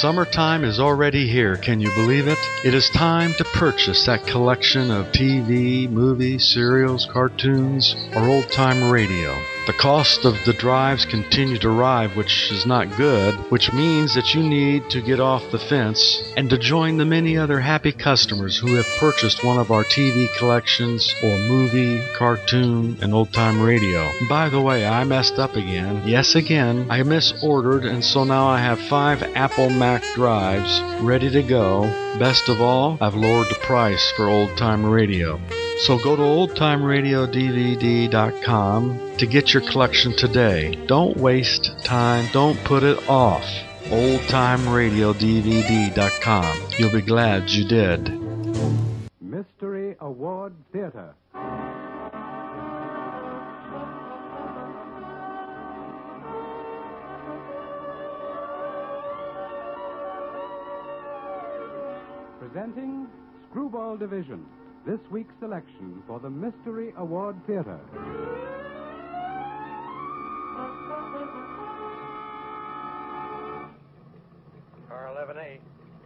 [0.00, 2.38] Summertime is already here, can you believe it?
[2.64, 8.82] It is time to purchase that collection of TV, movies, serials, cartoons, or old time
[8.90, 9.36] radio.
[9.66, 14.34] The cost of the drives continue to rise, which is not good, which means that
[14.34, 18.56] you need to get off the fence and to join the many other happy customers
[18.58, 24.10] who have purchased one of our TV collections or movie, cartoon, and old time radio.
[24.28, 26.08] By the way, I messed up again.
[26.08, 26.86] Yes, again.
[26.90, 31.82] I misordered, and so now I have five Apple Mac drives ready to go.
[32.18, 35.38] Best of all, I've lowered the price for old time radio.
[35.84, 40.74] So go to oldtimeradiodvd.com to get your collection today.
[40.86, 43.46] Don't waste time, don't put it off.
[43.84, 46.58] oldtimeradiodvd.com.
[46.78, 48.10] You'll be glad you did.
[49.22, 51.14] Mystery Award Theater.
[62.38, 63.06] Presenting
[63.48, 64.44] Screwball Division,
[64.86, 67.78] this week's selection for the Mystery Award Theater.
[74.88, 75.58] Car 11A.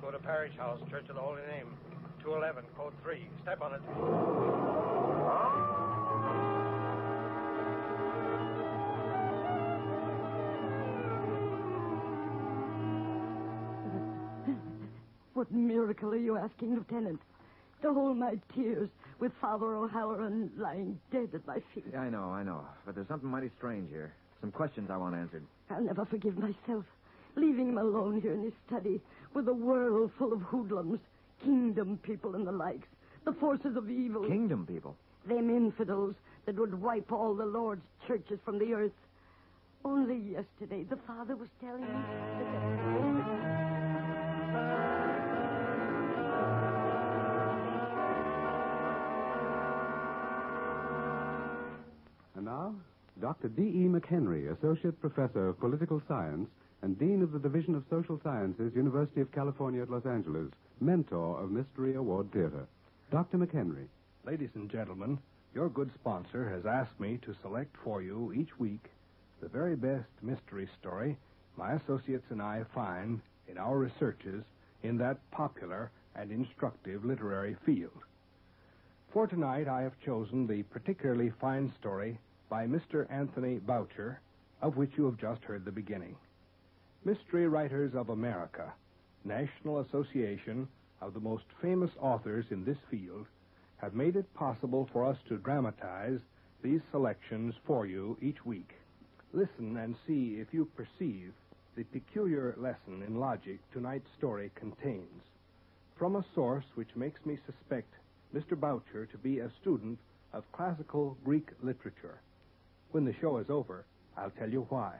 [0.03, 1.69] Go to Parish House, Church of the Holy Name.
[2.23, 3.29] 211, code 3.
[3.43, 3.81] Step on it.
[15.35, 17.21] What miracle are you asking, Lieutenant?
[17.85, 18.89] To hold my tears
[19.21, 21.85] with Father O'Halloran lying dead at my feet.
[21.93, 22.63] Yeah, I know, I know.
[22.87, 24.15] But there's something mighty strange here.
[24.41, 25.43] Some questions I want answered.
[25.69, 26.87] I'll never forgive myself,
[27.37, 29.03] leaving him alone here in his study
[29.35, 30.99] with a world full of hoodlums,
[31.43, 32.89] kingdom people and the likes,
[33.27, 34.27] the forces of evil.
[34.27, 34.97] Kingdom people.
[35.27, 36.15] Them infidels
[36.47, 38.93] that would wipe all the Lord's churches from the earth.
[39.85, 41.89] Only yesterday, the Father was telling me
[44.49, 45.14] that...
[52.55, 52.75] now,
[53.21, 53.49] Dr.
[53.49, 53.89] D.E.
[53.89, 56.49] McHenry, Associate Professor of Political Science
[56.83, 61.41] and Dean of the Division of Social Sciences, University of California at Los Angeles, mentor
[61.43, 62.67] of Mystery Award Theater.
[63.11, 63.39] Dr.
[63.39, 63.87] McHenry.
[64.25, 65.19] Ladies and gentlemen,
[65.53, 68.85] your good sponsor has asked me to select for you each week
[69.41, 71.17] the very best mystery story
[71.57, 74.45] my associates and I find in our researches
[74.85, 78.03] in that popular and instructive literary field.
[79.13, 82.19] For tonight, I have chosen the particularly fine story
[82.49, 83.11] by Mr.
[83.11, 84.21] Anthony Boucher,
[84.63, 86.17] of which you have just heard the beginning.
[87.05, 88.73] Mystery Writers of America,
[89.25, 90.69] National Association
[91.01, 93.27] of the most famous authors in this field,
[93.77, 96.21] have made it possible for us to dramatize
[96.63, 98.73] these selections for you each week.
[99.33, 101.33] Listen and see if you perceive
[101.77, 105.23] the peculiar lesson in logic tonight's story contains.
[105.99, 107.93] From a source which makes me suspect
[108.35, 108.59] Mr.
[108.59, 109.99] Boucher to be a student
[110.33, 112.21] of classical Greek literature.
[112.95, 114.95] When the show is over, I'll tell you why.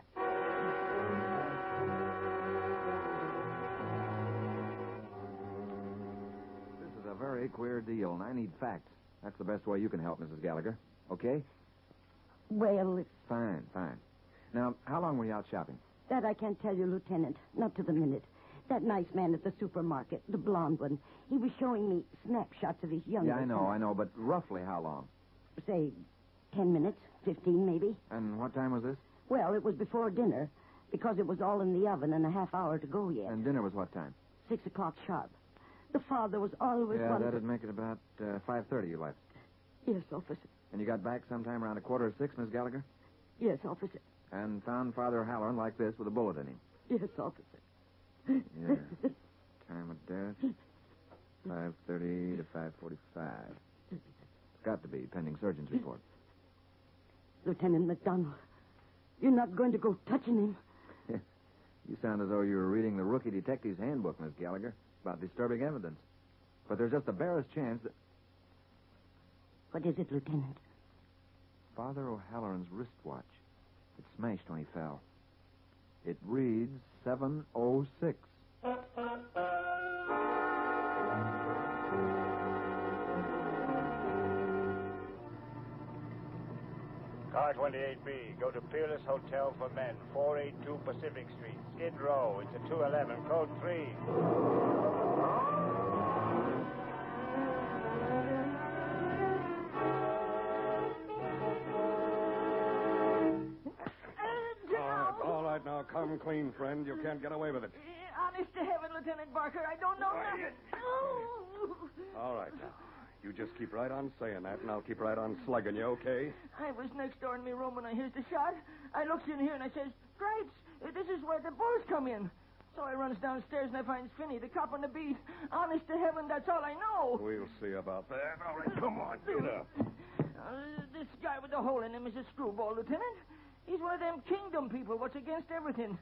[6.81, 8.91] This is a very queer deal, and I need facts.
[9.23, 10.43] That's the best way you can help, Mrs.
[10.43, 10.77] Gallagher.
[11.13, 11.41] Okay?
[12.51, 13.97] Well, it's Fine, fine.
[14.53, 15.79] Now, how long were you out shopping?
[16.11, 17.37] that I can't tell you, Lieutenant.
[17.57, 18.25] Not to the minute.
[18.69, 20.99] That nice man at the supermarket, the blond one,
[21.31, 23.27] he was showing me snapshots of his young.
[23.27, 25.07] Yeah, I know, I know, but roughly how long?
[25.67, 25.91] Say,
[26.57, 27.95] ten minutes, fifteen maybe.
[28.11, 28.97] And what time was this?
[29.29, 30.51] Well, it was before dinner,
[30.93, 33.27] because it was all in the oven and a half hour to go yet.
[33.31, 34.15] And dinner was what time?
[34.49, 35.31] Six o'clock sharp.
[35.93, 39.17] The father was always yeah, that'd make it about uh, 5.30 you left.
[39.87, 40.39] Yes, officer.
[40.73, 42.85] And you got back sometime around a quarter of six, Miss Gallagher?
[43.39, 44.01] Yes, officer.
[44.33, 46.61] And found Father Halloran like this with a bullet in him.
[46.91, 47.61] Yes, officer.
[48.29, 48.75] Yeah.
[49.69, 50.51] Time of death?
[51.47, 52.95] 5.30 to 5.45.
[53.93, 54.01] It's
[54.65, 56.01] got to be, pending surgeon's report.
[57.47, 58.33] Lieutenant McDonald,
[59.21, 60.57] you're not going to go touching him.
[61.87, 64.73] You sound as though you were reading the rookie detective's handbook, Miss Gallagher,
[65.05, 65.99] about disturbing evidence.
[66.67, 67.93] But there's just the barest chance that
[69.73, 70.57] What is it, Lieutenant?
[71.77, 73.23] Father O'Halloran's wristwatch.
[73.99, 75.03] It smashed when he fell.
[76.07, 76.73] It reads
[77.05, 78.17] 706.
[87.35, 88.39] Car 28B.
[88.39, 92.41] Go to Peerless Hotel for Men, 482 Pacific Street, Skid Row.
[92.41, 93.75] It's a 211, code 3.
[104.79, 106.87] All right, all right now, come clean, friend.
[106.87, 107.73] You can't get away with it.
[108.17, 110.55] Honest to heaven, Lieutenant Barker, I don't know nothing.
[110.73, 111.91] Oh.
[112.17, 112.94] All right, now.
[113.25, 116.29] You just keep right on saying that, and I'll keep right on slugging you, okay?
[116.61, 118.53] I was next door in my room when I hears the shot.
[118.95, 119.89] I looks in here and I says,
[120.21, 120.53] Gripes,
[120.85, 122.29] eh, this is where the bulls come in.
[122.77, 125.17] So I runs downstairs and I finds Finney, the cop on the beat.
[125.51, 127.17] Honest to heaven, that's all I know.
[127.17, 128.45] We'll see about that.
[128.45, 129.67] All right, come on, get up.
[129.81, 133.17] Uh, this guy with the hole in him is a screwball, Lieutenant.
[133.65, 135.97] He's one of them kingdom people what's against everything.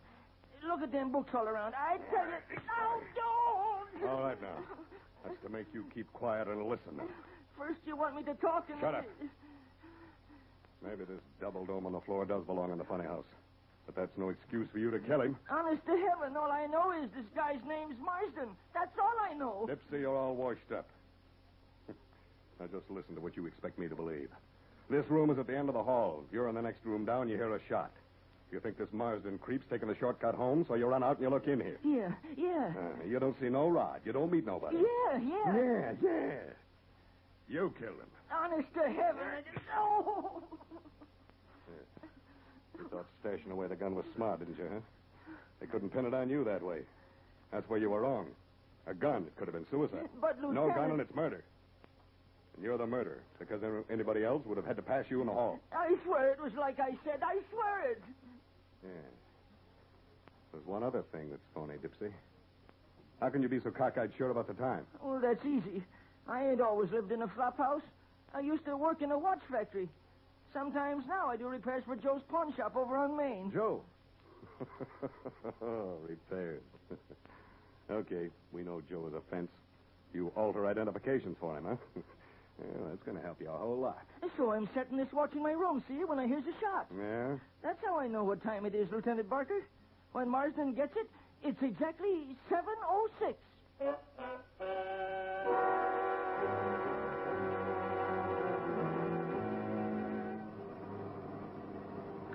[0.67, 1.75] Look at them books all around.
[1.79, 2.59] I tell you.
[2.83, 4.11] Oh, don't!
[4.11, 4.59] All right, now.
[5.25, 7.01] That's to make you keep quiet and listen.
[7.57, 8.81] First you want me to talk and...
[8.81, 9.05] Shut up.
[10.85, 13.25] Maybe this double dome on the floor does belong in the funny house.
[13.87, 15.37] But that's no excuse for you to kill him.
[15.51, 18.55] Honest to heaven, all I know is this guy's name's Marsden.
[18.75, 19.69] That's all I know.
[19.69, 20.89] Dipsy, you're all washed up.
[22.61, 24.29] now just listen to what you expect me to believe.
[24.91, 26.25] This room is at the end of the hall.
[26.27, 27.93] If you're in the next room down, you hear a shot.
[28.53, 31.31] You think this Marsden creep's taking the shortcut home, so you run out and you
[31.31, 31.79] look in here.
[31.83, 32.73] Yeah, yeah.
[32.77, 34.03] Uh, you don't see no rod.
[34.05, 34.77] You don't meet nobody.
[34.77, 35.55] Yeah, yeah.
[35.57, 36.35] Yeah, yeah.
[37.49, 38.11] You killed him.
[38.31, 39.23] Honest to heaven.
[39.23, 39.65] I just...
[39.77, 40.43] Oh!
[42.79, 44.81] You thought stashing away the gun was smart, didn't you, huh?
[45.61, 46.81] They couldn't pin it on you that way.
[47.53, 48.27] That's where you were wrong.
[48.87, 49.23] A gun.
[49.23, 50.09] It could have been suicide.
[50.21, 50.55] But, Lieutenant...
[50.55, 51.43] No gun, and it's murder.
[52.57, 55.33] And you're the murderer, because anybody else would have had to pass you in the
[55.33, 55.59] hall.
[55.73, 57.21] I swear it was like I said.
[57.23, 58.03] I swear it.
[58.83, 58.91] Yeah.
[60.53, 62.13] There's one other thing that's phony, Dipsy.
[63.21, 64.85] How can you be so cockeyed sure about the time?
[65.03, 65.83] Well, that's easy.
[66.29, 67.83] I ain't always lived in a flop house.
[68.35, 69.89] I used to work in a watch factory.
[70.53, 73.51] Sometimes now I do repairs for Joe's pawn shop over on Main.
[73.53, 73.83] Joe.
[75.63, 76.63] oh, repairs.
[77.91, 79.49] okay, we know Joe is a fence.
[80.13, 81.77] You alter identifications for him, huh?
[82.59, 84.07] well, that's going to help you a whole lot.
[84.37, 86.87] So I'm setting this watch in my room, see, when I hears a shot.
[86.97, 87.37] Yeah?
[87.63, 89.63] That's how I know what time it is, Lieutenant Barker.
[90.13, 91.09] When Marsden gets it,
[91.43, 93.35] it's exactly 7.06.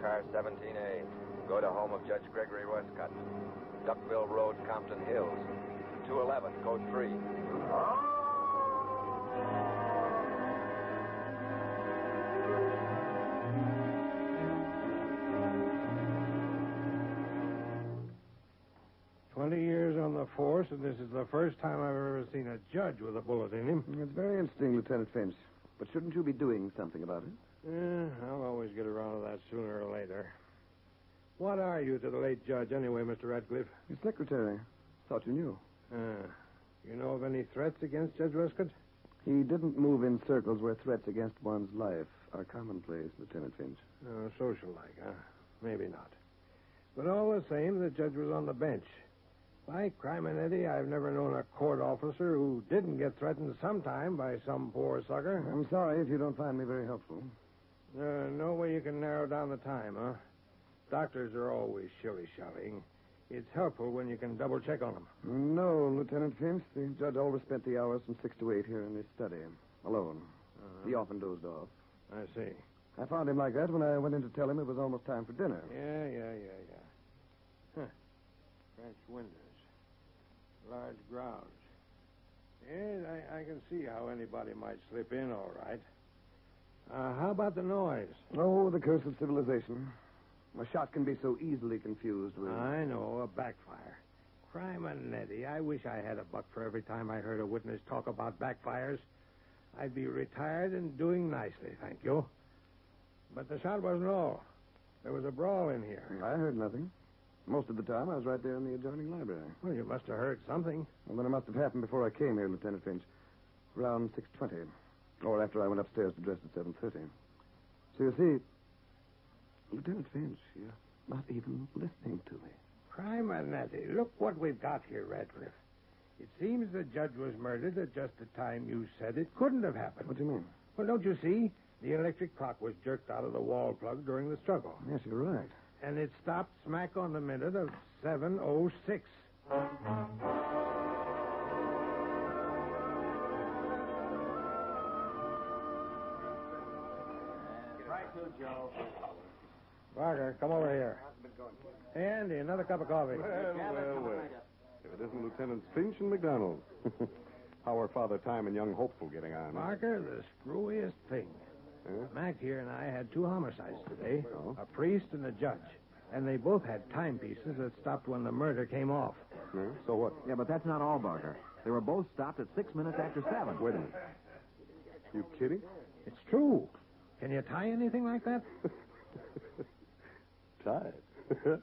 [0.02, 1.04] Car 17A.
[1.48, 3.12] Go to home of Judge Gregory Westcott.
[3.86, 5.40] Duckville Road, Compton Hills.
[6.08, 7.08] 211, code 3.
[19.34, 22.58] Twenty years on the force, and this is the first time I've ever seen a
[22.74, 23.84] judge with a bullet in him.
[24.02, 25.36] It's very interesting, Lieutenant Finch.
[25.78, 27.70] But shouldn't you be doing something about it?
[27.72, 30.34] Yeah, I'll always get around to that sooner or later.
[31.38, 33.26] What are you to the late judge, anyway, Mr.
[33.26, 33.68] Radcliffe?
[33.90, 34.60] Your secretary.
[35.08, 35.60] Thought you knew.
[35.94, 36.26] Uh,
[36.90, 38.68] you know of any threats against Judge Westcott?
[39.24, 42.08] He didn't move in circles where threats against one's life
[42.38, 43.78] are commonplace, Lieutenant Finch.
[44.06, 45.12] Uh, social like, huh?
[45.62, 46.10] Maybe not.
[46.96, 48.86] But all the same, the judge was on the bench.
[49.68, 54.72] By Crimenetti, I've never known a court officer who didn't get threatened sometime by some
[54.74, 55.44] poor sucker.
[55.52, 57.24] I'm sorry if you don't find me very helpful.
[58.00, 60.14] Uh, no way you can narrow down the time, huh?
[60.90, 62.82] Doctors are always shilly-shallying.
[63.30, 65.08] It's helpful when you can double-check on them.
[65.24, 66.64] No, Lieutenant Finch.
[66.76, 69.36] The judge always spent the hours from six to eight here in his study,
[69.86, 70.22] alone.
[70.88, 71.68] He often dozed off.
[72.14, 72.52] I see.
[73.00, 75.06] I found him like that when I went in to tell him it was almost
[75.06, 75.62] time for dinner.
[75.72, 76.84] Yeah, yeah, yeah, yeah.
[77.76, 77.86] Huh.
[78.76, 79.34] French windows.
[80.70, 81.46] Large grounds.
[82.68, 85.80] Yes, I, I can see how anybody might slip in all right.
[86.92, 88.08] Uh, how about the noise?
[88.38, 89.92] Oh, the curse of civilization.
[90.60, 92.52] A shot can be so easily confused with.
[92.52, 93.98] I know, a backfire.
[94.54, 98.08] Crimenetti, I wish I had a buck for every time I heard a witness talk
[98.08, 98.98] about backfires.
[99.80, 102.26] I'd be retired and doing nicely, thank you.
[103.36, 104.44] But the shot wasn't all.
[105.04, 106.04] There was a brawl in here.
[106.24, 106.90] I heard nothing.
[107.46, 109.48] Most of the time, I was right there in the adjoining library.
[109.64, 110.86] Well, you must have heard something.
[111.06, 113.04] Well, then it must have happened before I came here, Lieutenant Finch.
[113.78, 114.10] Around
[114.42, 114.66] 6.20.
[115.24, 117.08] Or after I went upstairs to dress at 7.30.
[117.98, 120.74] So you see, Lieutenant Finch, you're
[121.08, 122.52] not even listening to me.
[122.92, 125.54] Crimenetti, look what we've got here, Radcliffe.
[126.20, 129.76] It seems the judge was murdered at just the time you said it couldn't have
[129.76, 130.08] happened.
[130.08, 130.46] What do you mean?
[130.76, 131.52] Well, don't you see?
[131.84, 134.76] The electric clock was jerked out of the wall plug during the struggle.
[134.90, 135.50] Yes, you're right.
[135.84, 137.70] And it stopped smack on the minute of
[138.04, 139.02] 7.06.
[147.88, 148.70] Right to Joe.
[149.96, 150.98] Barker, come over here.
[151.96, 153.18] Andy, another cup of coffee.
[153.18, 154.22] Well, well, well.
[154.94, 156.62] If it isn't Lieutenants Finch and McDonald.
[157.66, 159.54] How are Father Time and young Hopeful getting on?
[159.54, 161.26] Barker, the screwiest thing.
[161.86, 162.06] Huh?
[162.16, 164.56] Mac here and I had two homicides today Oh?
[164.62, 165.58] a priest and a judge.
[166.14, 169.16] And they both had timepieces that stopped when the murder came off.
[169.54, 170.14] Yeah, so what?
[170.28, 171.36] Yeah, but that's not all, Barker.
[171.66, 173.60] They were both stopped at six minutes after seven.
[173.60, 173.94] Wait a minute.
[175.14, 175.62] You kidding?
[176.06, 176.68] It's true.
[177.20, 178.42] Can you tie anything like that?
[180.64, 180.94] Tied.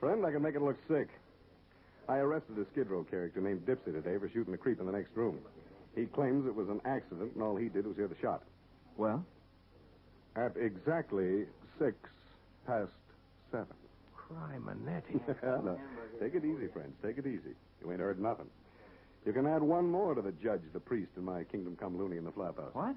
[0.00, 1.08] Friend, I can make it look sick.
[2.10, 4.90] I arrested a Skid Row character named Dipsy today for shooting a creep in the
[4.90, 5.38] next room.
[5.94, 8.42] He claims it was an accident, and all he did was hear the shot.
[8.96, 9.24] Well?
[10.34, 11.44] At exactly
[11.78, 11.94] six
[12.66, 12.90] past
[13.52, 13.76] seven.
[14.16, 15.20] Crimenetti.
[15.64, 15.78] no,
[16.20, 16.94] take it easy, friends.
[17.00, 17.54] Take it easy.
[17.80, 18.46] You ain't heard nothing.
[19.24, 22.16] You can add one more to the judge, the priest, and my kingdom come loony
[22.16, 22.70] in the flap house.
[22.72, 22.96] What?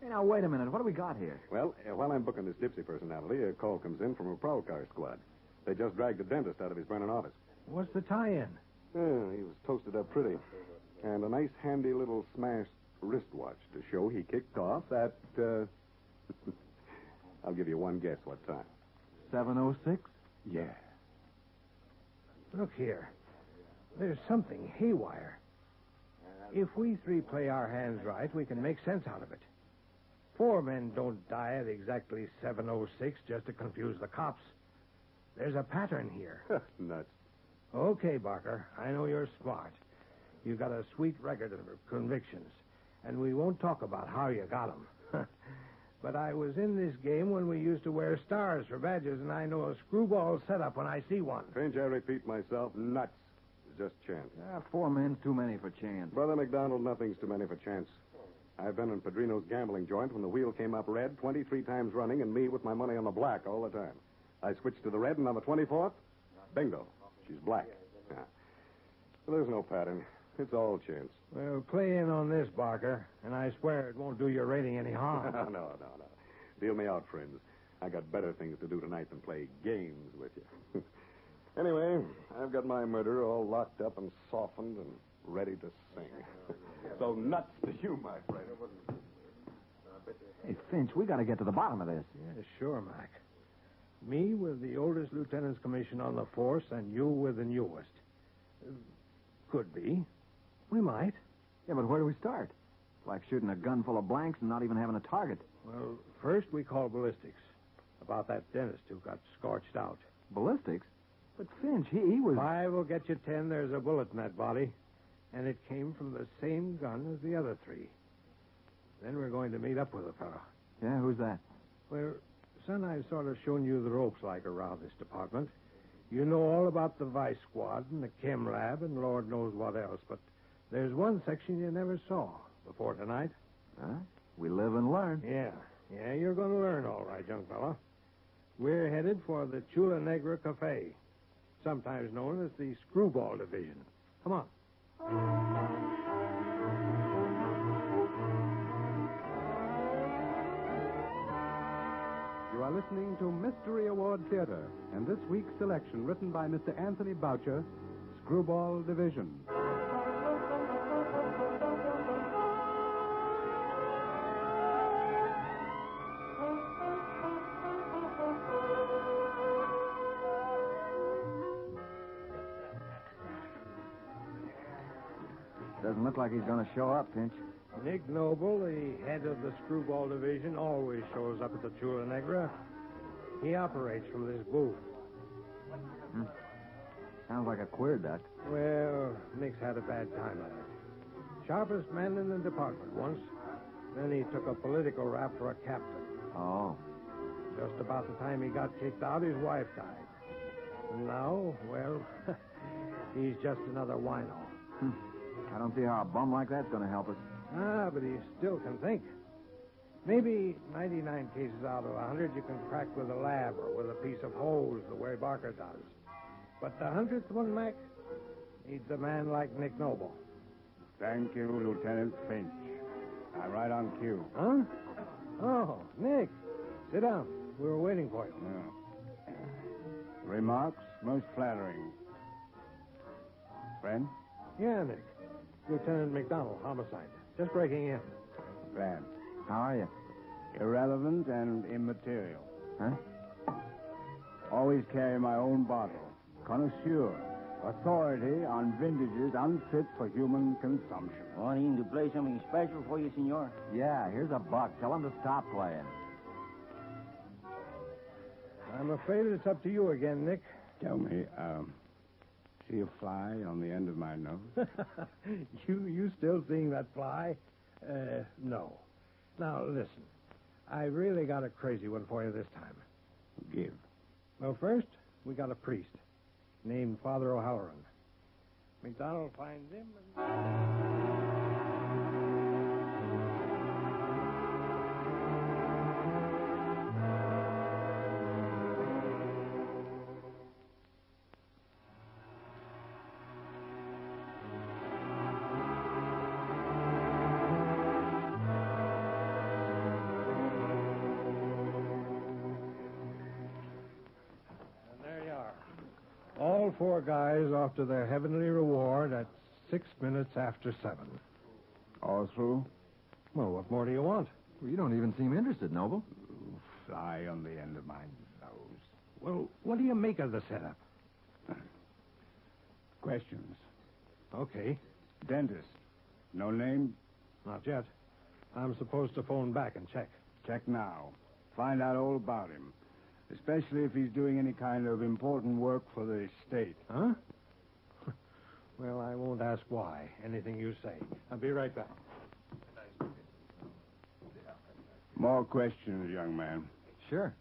[0.00, 0.72] Hey, now, wait a minute.
[0.72, 1.38] What do we got here?
[1.50, 4.62] Well, uh, while I'm booking this Dipsy personality, a call comes in from a prowl
[4.62, 5.18] car squad.
[5.66, 7.32] They just dragged the dentist out of his burning office.
[7.66, 8.48] What's the tie-in?
[8.94, 10.36] Yeah, he was toasted up pretty.
[11.02, 15.64] And a nice, handy little smashed wristwatch to show he kicked off at, uh...
[17.44, 18.64] I'll give you one guess what time.
[19.30, 20.00] 706?
[20.50, 20.62] Yeah.
[22.56, 23.10] Look here.
[23.98, 25.38] There's something haywire.
[26.52, 29.40] If we three play our hands right, we can make sense out of it.
[30.38, 34.42] Four men don't die at exactly 706 just to confuse the cops.
[35.36, 36.42] There's a pattern here.
[36.78, 37.08] Nuts.
[37.74, 38.66] Okay, Barker.
[38.78, 39.72] I know you're smart.
[40.44, 42.46] You've got a sweet record of convictions,
[43.04, 45.26] and we won't talk about how you got 'em.
[46.02, 49.32] but I was in this game when we used to wear stars for badges, and
[49.32, 51.44] I know a screwball setup when I see one.
[51.52, 53.12] Finch, I repeat myself, nuts.
[53.76, 54.28] Just chance.
[54.52, 56.14] Ah, four men's too many for chance.
[56.14, 57.88] Brother McDonald, nothing's too many for chance.
[58.56, 62.22] I've been in Padrino's gambling joint when the wheel came up red 23 times running,
[62.22, 63.94] and me with my money on the black all the time.
[64.44, 65.90] I switched to the red, and on the 24th,
[66.54, 66.86] bingo,
[67.26, 67.66] she's black.
[68.10, 68.16] Yeah.
[69.26, 70.04] Well, there's no pattern.
[70.38, 71.08] It's all chance.
[71.32, 74.92] Well, play in on this, Barker, and I swear it won't do your rating any
[74.92, 75.32] harm.
[75.34, 76.04] no, no, no.
[76.60, 77.38] Deal me out, friends.
[77.82, 80.82] I got better things to do tonight than play games with you.
[81.58, 82.04] anyway,
[82.40, 84.90] I've got my murderer all locked up and softened and
[85.26, 86.06] ready to sing.
[86.98, 88.46] so nuts to you, my friend.
[90.46, 92.04] Hey, Finch, we got to get to the bottom of this.
[92.14, 93.10] Yeah, sure, Mac.
[94.06, 97.88] Me with the oldest lieutenant's commission on the force, and you with the newest.
[98.66, 98.70] Uh,
[99.50, 100.04] Could be.
[100.70, 101.14] We might.
[101.68, 102.50] Yeah, but where do we start?
[102.98, 105.38] It's like shooting a gun full of blanks and not even having a target.
[105.64, 107.40] Well, first we call ballistics.
[108.02, 109.98] About that dentist who got scorched out.
[110.32, 110.86] Ballistics?
[111.38, 112.36] But Finch, he, he was.
[112.36, 113.48] Five will get you ten.
[113.48, 114.70] There's a bullet in that body.
[115.32, 117.88] And it came from the same gun as the other three.
[119.02, 120.40] Then we're going to meet up with a fellow.
[120.82, 121.38] Yeah, who's that?
[121.90, 122.12] Well,
[122.66, 125.48] son, I've sort of shown you the ropes like around this department.
[126.10, 129.76] You know all about the vice squad and the chem lab and Lord knows what
[129.76, 130.18] else, but
[130.70, 132.30] there's one section you never saw
[132.66, 133.30] before tonight.
[133.80, 133.94] Huh?
[134.36, 135.22] We live and learn.
[135.26, 135.50] Yeah,
[135.94, 137.76] yeah, you're going to learn all right, young fella.
[138.58, 140.86] We're headed for the Chula Negra Cafe,
[141.64, 143.76] sometimes known as the Screwball Division.
[144.22, 144.44] Come on.
[145.00, 146.03] Oh.
[152.64, 156.72] Are listening to Mystery Award Theater and this week's selection written by Mr.
[156.80, 157.62] Anthony Boucher,
[158.24, 159.28] Screwball Division.
[175.82, 177.34] Doesn't look like he's going to show up, Finch.
[177.84, 182.50] Nick Noble, the head of the Screwball Division, always shows up at the Chula Negra.
[183.42, 184.74] He operates from this booth.
[186.12, 186.22] Hmm.
[187.28, 188.20] Sounds like a queer duck.
[188.48, 191.46] Well, Nick's had a bad time of it.
[191.46, 193.20] Sharpest man in the department once.
[193.94, 196.08] Then he took a political rap for a captain.
[196.34, 196.76] Oh.
[197.58, 200.08] Just about the time he got kicked out, his wife died.
[200.94, 202.00] And now, well,
[203.14, 204.40] he's just another wino.
[204.80, 204.90] Hmm.
[205.54, 207.16] I don't see how a bum like that's going to help us.
[207.56, 209.02] Ah, but he still can think.
[210.06, 213.98] Maybe 99 cases out of 100 you can crack with a lab or with a
[214.02, 215.80] piece of hose the way Barker does.
[216.60, 217.74] But the hundredth one, Mac,
[218.68, 220.12] needs a man like Nick Noble.
[221.00, 222.52] Thank you, Lieutenant Finch.
[223.42, 224.24] I'm right on cue.
[224.36, 224.62] Huh?
[225.42, 226.28] Oh, Nick.
[226.92, 227.26] Sit down.
[227.58, 228.34] We were waiting for you.
[228.42, 229.34] Yeah.
[230.24, 231.92] Remarks most flattering.
[233.80, 234.06] Friend?
[234.60, 235.04] Yeah, Nick.
[235.68, 237.08] Lieutenant McDonald, homicide.
[237.36, 238.00] Just breaking in.
[238.74, 239.02] Glad.
[239.48, 239.88] How are you?
[240.60, 242.40] Irrelevant and immaterial.
[242.80, 242.90] Huh?
[244.52, 246.12] Always carry my own bottle.
[246.46, 247.14] Connoisseur.
[247.64, 251.24] Authority on vintages unfit for human consumption.
[251.36, 253.50] Wanting to play something special for you, senor?
[253.74, 254.78] Yeah, here's a buck.
[254.80, 255.86] Tell him to stop playing.
[258.78, 260.42] I'm afraid it's up to you again, Nick.
[260.82, 261.72] Tell me, um,
[262.70, 264.38] see a fly on the end of my nose?
[265.66, 267.36] you you still seeing that fly?
[267.88, 268.72] Uh, no.
[269.38, 270.02] Now listen,
[270.70, 272.74] I really got a crazy one for you this time.
[273.52, 273.72] Give.
[274.40, 274.86] Well, first
[275.24, 275.88] we got a priest
[276.64, 277.74] named Father O'Halloran.
[278.82, 279.86] McDonald finds him.
[280.16, 280.93] And...
[306.44, 309.24] All four guys off to their heavenly reward at
[309.70, 311.06] six minutes after seven.
[312.02, 312.66] All through?
[313.32, 314.28] Well, what more do you want?
[314.60, 316.04] Well, you don't even seem interested, Noble.
[316.86, 318.02] Fly on the end of my
[318.42, 318.78] nose.
[319.20, 320.76] Well, what do you make of the setup?
[323.00, 323.56] Questions?
[324.34, 324.76] Okay,
[325.26, 325.68] Dentist.
[326.34, 326.94] No name?
[327.46, 327.84] not yet.
[328.54, 330.10] I'm supposed to phone back and check.
[330.46, 331.08] Check now.
[331.56, 332.74] Find out all about him.
[333.32, 336.76] Especially if he's doing any kind of important work for the state.
[336.90, 337.14] Huh?
[338.78, 340.08] well, I won't ask why.
[340.24, 340.94] Anything you say.
[341.30, 341.88] I'll be right back.
[345.16, 346.64] More questions, young man.
[347.08, 347.32] Sure.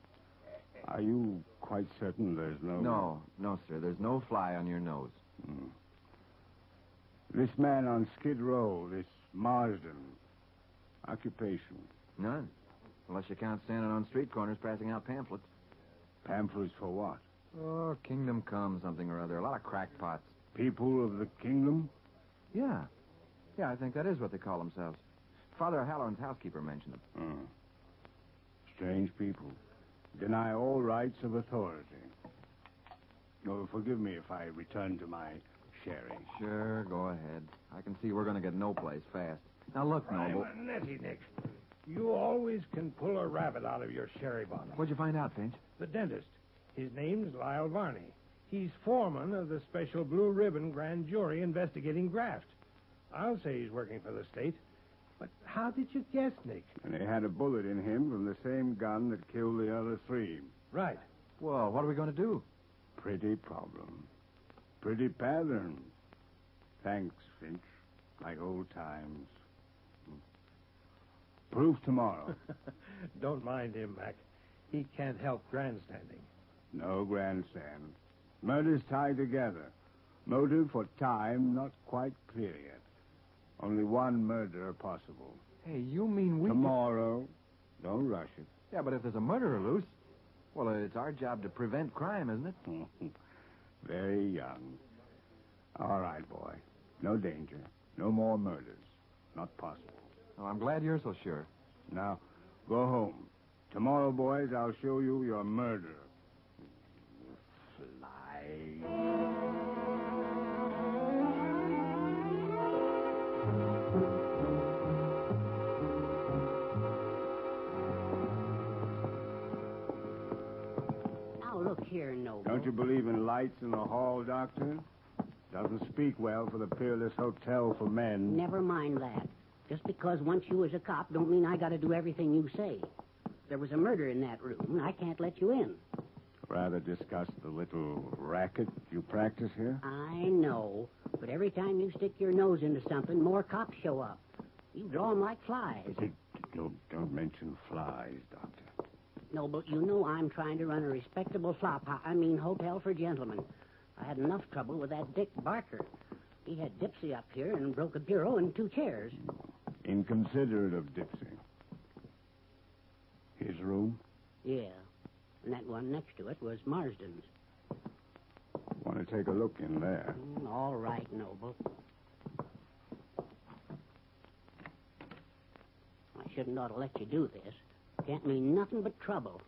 [0.87, 2.79] Are you quite certain there's no.
[2.79, 3.79] No, no, sir.
[3.79, 5.09] There's no fly on your nose.
[5.45, 5.65] Hmm.
[7.33, 9.97] This man on Skid Row, this Marsden.
[11.07, 11.77] Occupation.
[12.17, 12.47] None.
[13.09, 15.43] Unless you count standing on street corners passing out pamphlets.
[16.25, 17.18] Pamphlets for what?
[17.62, 19.38] Oh, Kingdom Come, something or other.
[19.38, 20.22] A lot of crackpots.
[20.56, 21.89] People of the kingdom?
[22.53, 22.82] Yeah.
[23.58, 24.98] Yeah, I think that is what they call themselves.
[25.58, 27.01] Father Halloran's housekeeper mentioned them.
[27.15, 27.44] Hmm.
[28.75, 29.46] Strange people.
[30.20, 31.86] Deny all rights of authority.
[33.48, 35.30] Oh, forgive me if I return to my
[35.84, 36.18] sherry.
[36.39, 37.44] Sure, go ahead.
[37.77, 39.40] I can see we're going to get no place fast.
[39.75, 40.46] Now, look, Noble.
[40.46, 41.20] I'm a netty, Nick.
[41.88, 44.68] You always can pull a rabbit out of your sherry bottle.
[44.75, 45.53] What'd you find out, Finch?
[45.79, 46.27] The dentist.
[46.75, 48.01] His name's Lyle Varney.
[48.51, 52.46] He's foreman of the special blue ribbon grand jury investigating graft.
[53.16, 54.55] I'll say he's working for the state.
[55.20, 56.64] But how did you guess, Nick?
[56.83, 60.00] And they had a bullet in him from the same gun that killed the other
[60.07, 60.40] three.
[60.72, 60.98] Right.
[61.40, 62.42] Well, what are we going to do?
[62.98, 64.07] Pretty problem.
[64.81, 65.77] Pretty pattern.
[66.83, 67.62] Thanks, Finch.
[68.24, 69.27] Like old times.
[70.07, 70.16] Hmm.
[71.51, 72.36] Proof tomorrow.
[73.22, 74.16] Don't mind him, Mac.
[74.74, 76.20] He can't help grandstanding.
[76.74, 77.94] no grandstand.
[78.42, 79.72] Murders tied together.
[80.25, 82.81] Motive for time not quite clear yet.
[83.62, 85.36] Only one murderer possible.
[85.64, 86.50] Hey, you mean we...
[86.50, 87.25] Tomorrow.
[87.83, 88.46] Don't rush it.
[88.74, 89.83] Yeah, but if there's a murderer loose,
[90.55, 92.48] well, it's our job to prevent crime, isn't
[93.01, 93.12] it?
[93.83, 94.74] Very young.
[95.79, 96.55] All right, boy.
[97.03, 97.59] No danger.
[97.98, 98.83] No more murders.
[99.36, 99.94] Not possible.
[100.40, 101.46] Oh, I'm glad you're so sure.
[101.92, 102.18] Now,
[102.68, 103.27] go home.
[103.74, 105.96] Tomorrow, boys, I'll show you your murderer.
[107.75, 108.83] Fly.
[121.40, 122.44] Now, look here, Noble.
[122.44, 124.77] Don't you believe in lights in the hall, Doctor?
[125.51, 128.36] Doesn't speak well for the Peerless Hotel for Men.
[128.36, 129.27] Never mind that.
[129.70, 132.50] Just because once you was a cop don't mean I got to do everything you
[132.55, 132.79] say.
[133.53, 135.75] There was a murder in that room, I can't let you in.
[136.48, 139.79] Rather discuss the little racket you practice here?
[139.83, 140.89] I know,
[141.20, 144.20] but every time you stick your nose into something, more cops show up.
[144.74, 145.85] You draw 'em like flies.
[146.55, 148.87] Don't, don't mention flies, Doctor.
[149.31, 151.87] No, but you know I'm trying to run a respectable flop.
[152.03, 153.46] I mean, hotel for gentlemen.
[154.00, 155.85] I had enough trouble with that Dick Barker.
[156.48, 159.13] He had Dipsy up here and broke a bureau and two chairs.
[159.85, 161.37] Inconsiderate of Dipsy.
[163.46, 164.00] His room?
[164.46, 164.72] Yeah.
[165.44, 167.24] And that one next to it was Marsden's.
[168.84, 170.16] Want to take a look in there?
[170.20, 171.56] Mm, all right, Noble.
[176.18, 177.53] I shouldn't ought to let you do this.
[178.08, 179.42] Can't mean nothing but trouble.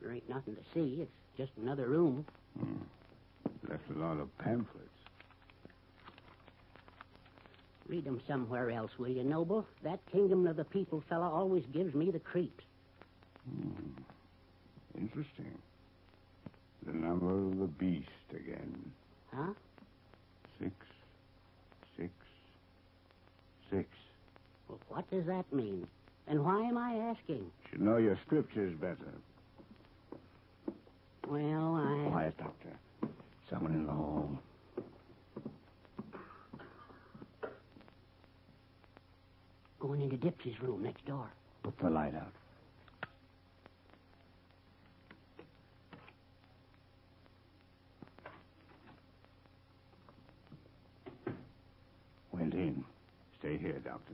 [0.00, 1.02] There ain't nothing to see.
[1.02, 2.24] It's just another room.
[2.58, 2.76] Hmm.
[3.68, 4.99] Left a lot of pamphlets.
[7.90, 9.66] Read 'em somewhere else, will you, Noble?
[9.82, 12.62] That Kingdom of the People fella always gives me the creeps.
[13.44, 13.90] Hmm.
[14.96, 15.58] Interesting.
[16.84, 18.92] The number of the beast again.
[19.34, 19.54] Huh?
[20.60, 20.72] Six,
[21.96, 22.12] six,
[23.70, 23.88] six.
[24.68, 25.84] Well, what does that mean?
[26.28, 27.50] And why am I asking?
[27.70, 29.14] Should know your scriptures better.
[31.26, 32.08] Well, I.
[32.08, 32.78] Quiet, Doctor.
[33.48, 34.38] Someone in the hall.
[39.80, 41.30] Going into Dipsy's room next door.
[41.62, 42.32] Put the light out.
[52.30, 52.84] Went in.
[53.38, 54.12] Stay here, Doctor.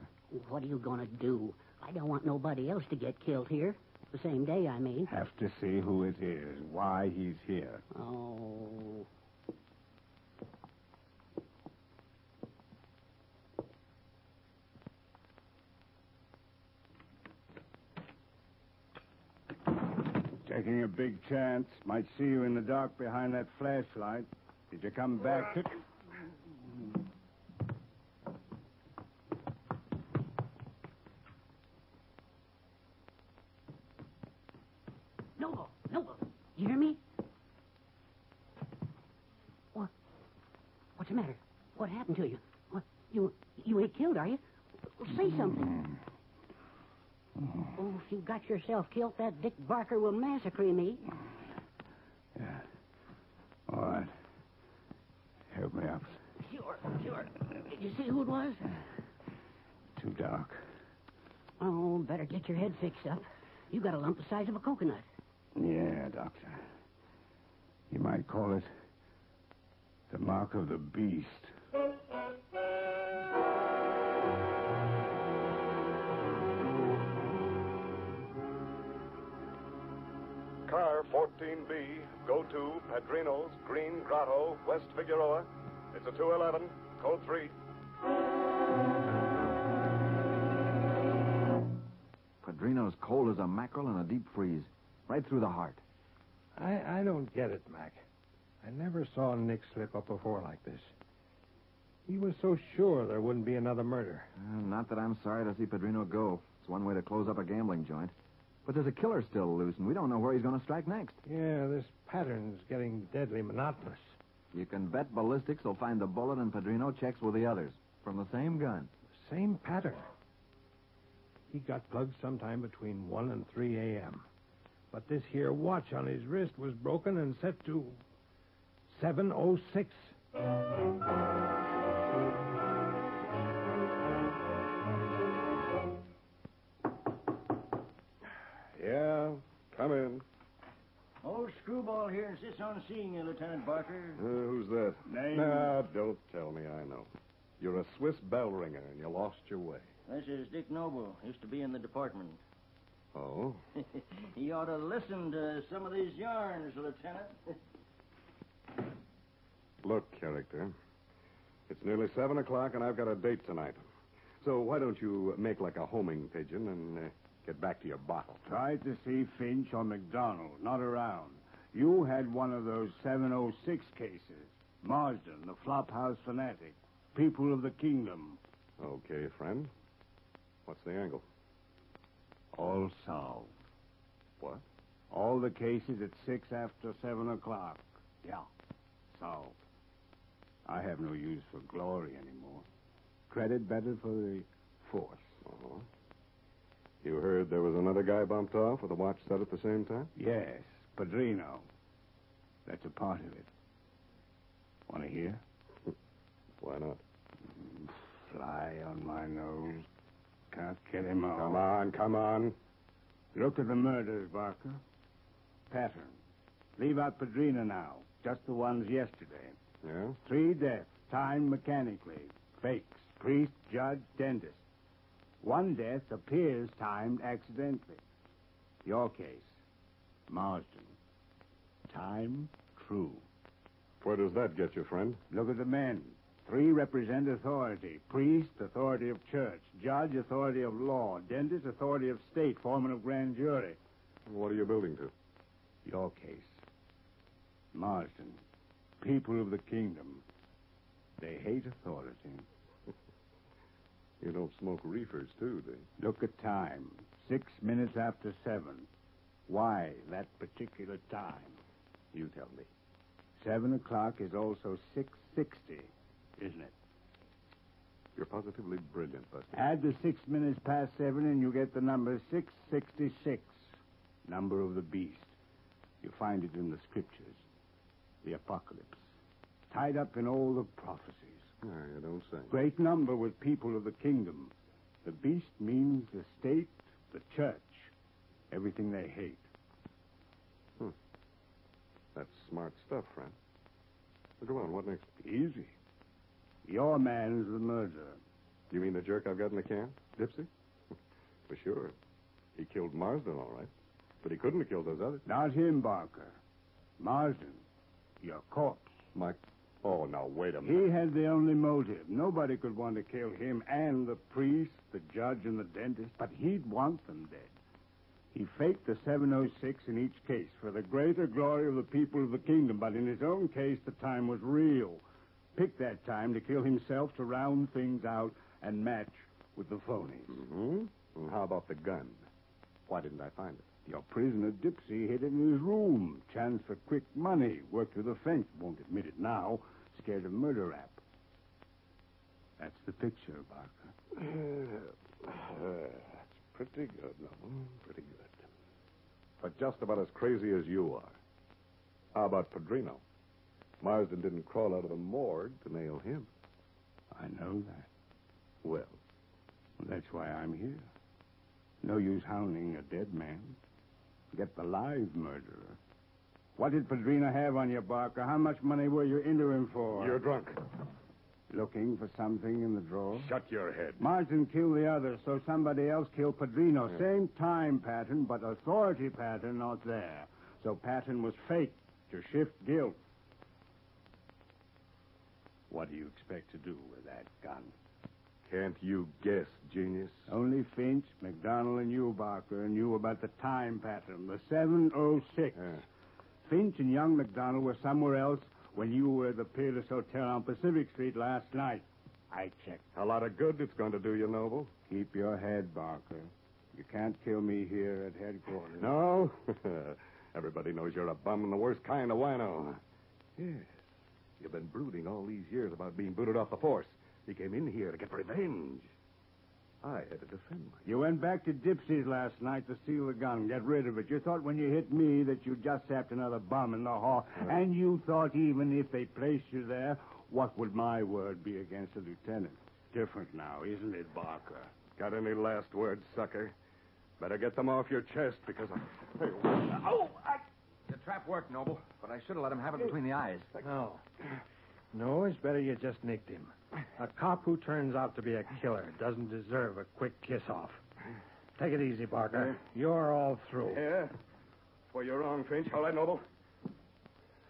[0.49, 1.53] What are you going to do?
[1.87, 3.75] I don't want nobody else to get killed here.
[4.13, 5.07] The same day, I mean.
[5.07, 7.81] Have to see who it is, why he's here.
[7.99, 9.05] Oh.
[20.67, 21.65] Taking a big chance.
[21.85, 24.25] Might see you in the dark behind that flashlight.
[24.73, 25.63] Did you come back to...
[35.39, 36.17] Noble, Noble,
[36.57, 36.97] you hear me?
[39.75, 39.89] What?
[40.97, 41.37] What's the matter?
[41.77, 42.39] What happened to you?
[42.73, 42.83] What?
[43.13, 43.33] You
[43.65, 44.39] you ain't killed, are you?
[44.99, 45.97] Well, say something.
[47.79, 50.97] Oh, if you got yourself killed, that Dick Barker will massacre me.
[52.38, 52.47] Yeah.
[53.73, 54.07] All right.
[55.55, 56.03] Help me up.
[56.53, 57.27] Sure, sure.
[57.71, 58.53] Did you see who it was?
[60.01, 60.55] Too dark.
[61.61, 63.23] Oh, better get your head fixed up.
[63.71, 65.01] You got a lump the size of a coconut.
[65.59, 66.49] Yeah, Doctor.
[67.90, 68.64] You might call it
[70.12, 71.27] the mark of the beast.
[81.17, 85.45] 14B, go to Padrino's, Green Grotto, West Figueroa.
[85.95, 86.69] It's a 211,
[87.03, 87.49] code 3.
[92.45, 94.63] Padrino's cold as a mackerel in a deep freeze.
[95.09, 95.79] Right through the heart.
[96.59, 97.95] I, I don't get it, Mac.
[98.67, 100.81] I never saw Nick slip up before like this.
[102.11, 104.23] He was so sure there wouldn't be another murder.
[104.39, 106.41] Uh, not that I'm sorry to see Padrino go.
[106.61, 108.11] It's one way to close up a gambling joint.
[108.67, 110.89] But there's a killer still loose, and we don't know where he's going to strike
[110.89, 111.15] next.
[111.31, 113.99] Yeah, this pattern's getting deadly monotonous.
[114.55, 117.73] You can bet ballistics will find the bullet and Padrino checks with the others.
[118.03, 118.89] From the same gun.
[119.31, 119.95] Same pattern.
[121.53, 124.21] He got plugged sometime between 1 and 3 a.m.
[124.93, 127.85] But this here watch on his wrist was broken and set to
[129.01, 129.91] 706.
[138.87, 139.31] Yeah,
[139.77, 140.20] come in.
[141.25, 144.14] Old screwball here insists on seeing you, Lieutenant Barker.
[144.20, 144.94] Uh, who's that?
[145.12, 145.38] Name?
[145.38, 147.05] Nah, don't tell me I know.
[147.61, 149.79] You're a Swiss bell ringer, and you lost your way.
[150.09, 151.16] This is Nick Noble.
[151.25, 152.31] Used to be in the department.
[153.16, 153.57] Oh?
[154.37, 157.27] he ought to listen to some of these yarns, Lieutenant.
[159.85, 160.70] Look, character.
[161.70, 163.75] It's nearly 7 o'clock, and I've got a date tonight.
[164.44, 167.01] So why don't you make like a homing pigeon and uh,
[167.47, 168.37] get back to your bottle?
[168.49, 170.63] Tried to see Finch or McDonald.
[170.63, 171.31] Not around.
[171.73, 174.21] You had one of those 706 cases.
[174.83, 176.75] Marsden, the flophouse fanatic.
[177.17, 178.39] People of the kingdom.
[178.85, 179.69] Okay, friend.
[180.65, 181.23] What's the angle?
[182.59, 183.47] All solved.
[184.41, 184.59] What?
[185.13, 187.79] All the cases at six after seven o'clock.
[188.27, 188.41] Yeah,
[189.21, 189.55] solved.
[190.69, 192.61] I have no use for glory anymore.
[193.31, 194.41] Credit better for the
[194.91, 195.07] force.
[195.47, 195.79] Uh-huh.
[197.07, 199.85] You heard there was another guy bumped off with a watch set at the same
[199.85, 200.09] time?
[200.19, 200.59] Yes,
[200.97, 201.61] Padrino.
[202.66, 203.45] That's a part of it.
[204.90, 205.38] Want to hear?
[206.61, 206.97] Why not?
[208.35, 209.85] Fly on my nose.
[210.53, 211.37] Can't get him all.
[211.37, 212.53] Come on, come on.
[213.37, 214.75] Look at the murders, Barker.
[215.71, 216.11] Pattern.
[216.81, 217.99] Leave out Padrino now.
[218.25, 219.47] Just the ones yesterday.
[219.87, 220.09] Yeah?
[220.27, 222.19] Three deaths, timed mechanically.
[222.61, 222.97] Fakes.
[223.21, 224.55] Priest, judge, dentist.
[225.47, 228.01] One death appears timed accidentally.
[228.85, 229.47] Your case.
[230.29, 230.83] Marsden.
[231.95, 232.49] Time
[232.89, 233.13] true.
[234.03, 235.15] Where does that get you, friend?
[235.31, 236.03] Look at the men.
[236.49, 238.01] Three represent authority.
[238.09, 239.61] Priest, authority of church.
[239.85, 241.21] Judge, authority of law.
[241.29, 242.59] Dentist, authority of state.
[242.61, 243.75] Foreman of grand jury.
[244.33, 245.13] What are you building to?
[245.89, 246.43] Your case.
[247.73, 248.33] Marsden.
[249.01, 250.23] People of the kingdom.
[251.21, 252.17] They hate authority.
[254.27, 255.79] You don't smoke reefers, too, do you?
[256.03, 256.91] Look at time.
[257.29, 258.75] Six minutes after seven.
[259.47, 261.53] Why that particular time?
[262.12, 262.65] You tell me.
[263.45, 265.79] Seven o'clock is also six sixty,
[266.41, 266.73] isn't it?
[268.17, 269.47] You're positively brilliant, Buster.
[269.57, 273.41] Add the six minutes past seven, and you get the number 666.
[274.27, 275.12] Number of the beast.
[276.03, 277.37] You find it in the scriptures.
[278.25, 278.99] The apocalypse.
[279.73, 281.26] Tied up in all the prophecies.
[281.95, 282.39] You don't say.
[282.51, 284.51] Great number with people of the kingdom.
[285.05, 286.69] The beast means the state,
[287.13, 287.55] the church,
[288.53, 289.39] everything they hate.
[290.79, 290.89] Hmm.
[292.15, 293.31] That's smart stuff, friend.
[294.41, 295.05] Well, go on, what next?
[295.25, 295.67] Easy.
[296.69, 298.17] Your man is the murderer.
[298.71, 299.89] Do you mean the jerk I've got in the can?
[300.19, 300.47] Dipsy?
[301.49, 301.93] For sure.
[302.57, 303.69] He killed Marsden, all right.
[304.23, 305.21] But he couldn't have killed those others.
[305.27, 306.27] Not him, Barker.
[306.99, 307.53] Marsden.
[308.23, 308.81] Your corpse.
[309.15, 309.37] Mike.
[309.85, 310.87] Oh, now, wait a minute.
[310.87, 312.09] He had the only motive.
[312.09, 316.31] Nobody could want to kill him and the priest, the judge, and the dentist, but
[316.39, 317.41] he'd want them dead.
[318.35, 322.33] He faked the 706 in each case for the greater glory of the people of
[322.33, 324.93] the kingdom, but in his own case, the time was real.
[325.57, 329.09] Picked that time to kill himself to round things out and match
[329.57, 330.27] with the phonies.
[330.31, 330.85] Mm-hmm.
[331.17, 332.09] And how about the gun?
[332.89, 333.65] Why didn't I find it?
[333.88, 336.20] Your prisoner Dipsy hid it in his room.
[336.35, 337.61] Chance for quick money.
[337.70, 338.46] Worked with the French.
[338.61, 339.61] Won't admit it now.
[340.03, 340.90] Scared of murder rap.
[342.59, 344.22] That's the picture, Barker.
[345.62, 345.85] that's
[346.55, 347.55] pretty good, Noble.
[347.85, 348.46] Pretty good.
[349.42, 351.12] But just about as crazy as you are.
[352.14, 352.96] How about Padrino?
[353.83, 356.27] Marsden didn't crawl out of the morgue to nail him.
[357.20, 357.87] I know that.
[358.64, 358.83] Well,
[359.88, 360.79] That's why I'm here.
[361.83, 363.38] No use hounding a dead man.
[364.37, 365.77] Get the live murderer.
[366.57, 368.23] What did Padrino have on you, Barker?
[368.23, 370.05] How much money were you into him for?
[370.07, 370.49] you're drunk.
[371.53, 373.21] Looking for something in the drawer?
[373.29, 373.95] Shut your head.
[374.01, 376.91] Marsden killed the others, so somebody else killed Padrino.
[376.99, 380.27] Same time pattern, but authority pattern not there.
[380.65, 381.77] So pattern was faked
[382.11, 382.97] to shift guilt.
[385.71, 387.62] What do you expect to do with that gun?
[388.51, 390.09] Can't you guess, genius?
[390.31, 395.57] Only Finch, McDonald, and you, Barker, knew about the time pattern, the 706.
[395.57, 395.65] Yeah.
[396.49, 398.41] Finch and young McDonald were somewhere else
[398.75, 401.83] when you were at the Peerless Hotel on Pacific Street last night.
[402.33, 402.83] I checked.
[402.97, 404.67] A lot of good it's going to do you, Noble.
[404.91, 406.21] Keep your head, Barker.
[406.77, 408.83] You can't kill me here at headquarters.
[408.83, 409.31] No?
[410.37, 412.75] Everybody knows you're a bum and the worst kind of wino.
[413.39, 413.49] Yes.
[414.41, 416.85] You've been brooding all these years about being booted off the force.
[417.27, 418.81] You came in here to get revenge.
[419.85, 420.83] I had to defend myself.
[420.87, 424.07] You went back to Dipsy's last night to steal the gun, get rid of it.
[424.09, 427.27] You thought when you hit me that you just sapped another bum in the hall.
[427.49, 429.97] And you thought even if they placed you there,
[430.31, 432.57] what would my word be against the lieutenant?
[432.95, 434.55] Different now, isn't it, Barker?
[434.99, 436.51] Got any last words, sucker?
[437.21, 439.25] Better get them off your chest because I.
[439.25, 439.31] Hey,
[439.87, 440.37] Oh, I...
[440.89, 443.39] The trap worked, Noble, but I should have let him have it between the eyes.
[443.65, 443.93] No.
[444.95, 446.47] No, it's better you just nicked him.
[447.01, 450.71] A cop who turns out to be a killer doesn't deserve a quick kiss off.
[451.59, 452.57] Take it easy, Barker.
[452.75, 453.73] You're all through.
[453.77, 454.07] Yeah?
[454.93, 455.69] Well, you're wrong, Finch.
[455.75, 456.21] All right, Noble.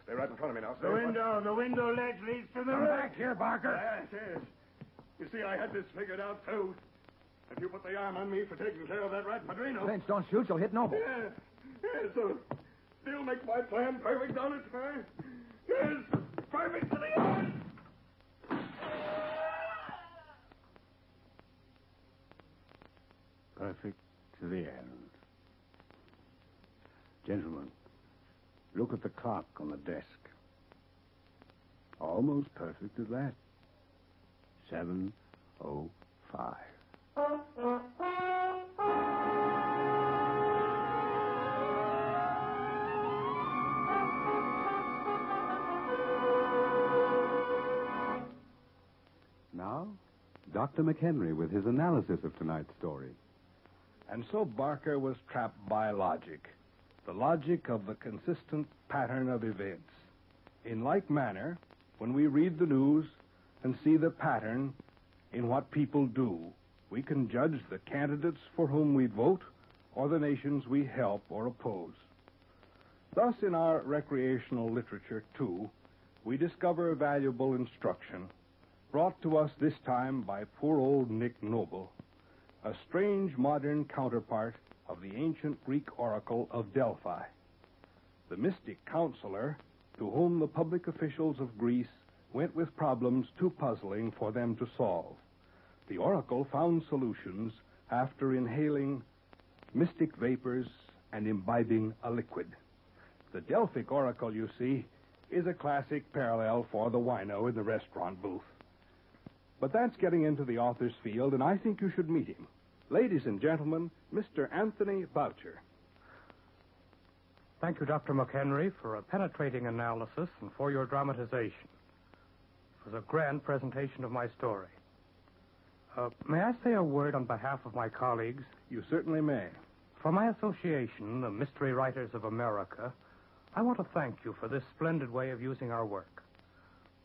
[0.05, 0.75] Stay right in front of me now.
[0.79, 2.91] Stay The window, the window ledge leads to the Come roof.
[2.91, 3.75] back here, Barker.
[3.75, 4.43] Ah, yes, yes.
[5.19, 6.75] You see, I had this figured out, too.
[7.51, 9.87] If you put the arm on me for taking care of that rat Padrino.
[9.87, 10.47] Finch, don't shoot.
[10.49, 10.99] You'll hit Noble.
[10.99, 11.31] Yeah,
[11.83, 12.37] yeah, so
[13.03, 14.99] still make my plan perfect, don't it, huh?
[15.69, 17.53] Yes, perfect to the end.
[23.67, 23.97] Perfect
[24.41, 25.11] to the end.
[27.27, 27.67] Gentlemen,
[28.77, 30.07] look at the clock on the desk.
[32.01, 33.33] Almost perfect at that.
[34.71, 36.55] 7.05.
[49.53, 49.89] Now,
[50.55, 50.85] Dr.
[50.85, 53.11] McHenry with his analysis of tonight's story.
[54.11, 56.49] And so Barker was trapped by logic,
[57.07, 59.91] the logic of the consistent pattern of events.
[60.65, 61.59] In like manner,
[61.99, 63.07] when we read the news
[63.63, 64.73] and see the pattern
[65.33, 66.39] in what people do,
[66.91, 69.43] we can judge the candidates for whom we vote
[69.95, 71.95] or the nations we help or oppose.
[73.15, 75.71] Thus, in our recreational literature, too,
[76.25, 78.29] we discover valuable instruction
[78.93, 81.91] brought to us this time by poor old Nick Noble,
[82.65, 84.55] a strange modern counterpart
[84.89, 87.23] of the ancient Greek oracle of Delphi.
[88.29, 89.57] The mystic counselor
[89.99, 91.87] to whom the public officials of Greece
[92.33, 95.15] went with problems too puzzling for them to solve.
[95.89, 97.53] The oracle found solutions
[97.91, 99.03] after inhaling
[99.75, 100.67] mystic vapors
[101.13, 102.49] and imbibing a liquid.
[103.33, 104.85] The Delphic oracle, you see,
[105.31, 108.43] is a classic parallel for the wino in the restaurant booth.
[109.61, 112.47] But that's getting into the author's field, and I think you should meet him.
[112.91, 114.53] Ladies and gentlemen, Mr.
[114.53, 115.61] Anthony Boucher.
[117.61, 118.13] Thank you, Dr.
[118.13, 121.69] McHenry, for a penetrating analysis and for your dramatization.
[122.81, 124.69] It was a grand presentation of my story.
[125.97, 128.45] Uh, may I say a word on behalf of my colleagues?
[128.71, 129.47] You certainly may.
[130.03, 132.93] For my association, the Mystery Writers of America,
[133.55, 136.23] I want to thank you for this splendid way of using our work.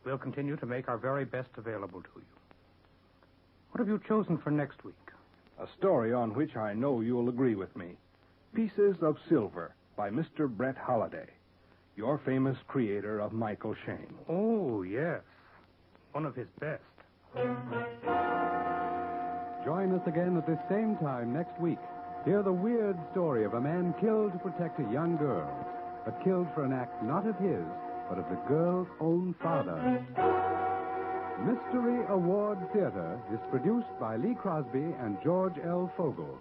[0.03, 2.40] We'll continue to make our very best available to you.
[3.71, 4.95] What have you chosen for next week?
[5.59, 7.95] A story on which I know you'll agree with me
[8.53, 10.49] Pieces of Silver by Mr.
[10.49, 11.29] Brett Halliday,
[11.95, 14.13] your famous creator of Michael Shayne.
[14.27, 15.21] Oh, yes.
[16.11, 16.81] One of his best.
[19.63, 21.79] Join us again at this same time next week.
[22.25, 25.49] Hear the weird story of a man killed to protect a young girl,
[26.03, 27.63] but killed for an act not of his,
[28.09, 30.03] but of the girl's own father.
[31.45, 35.91] Mystery Award Theater is produced by Lee Crosby and George L.
[35.97, 36.37] Fogel.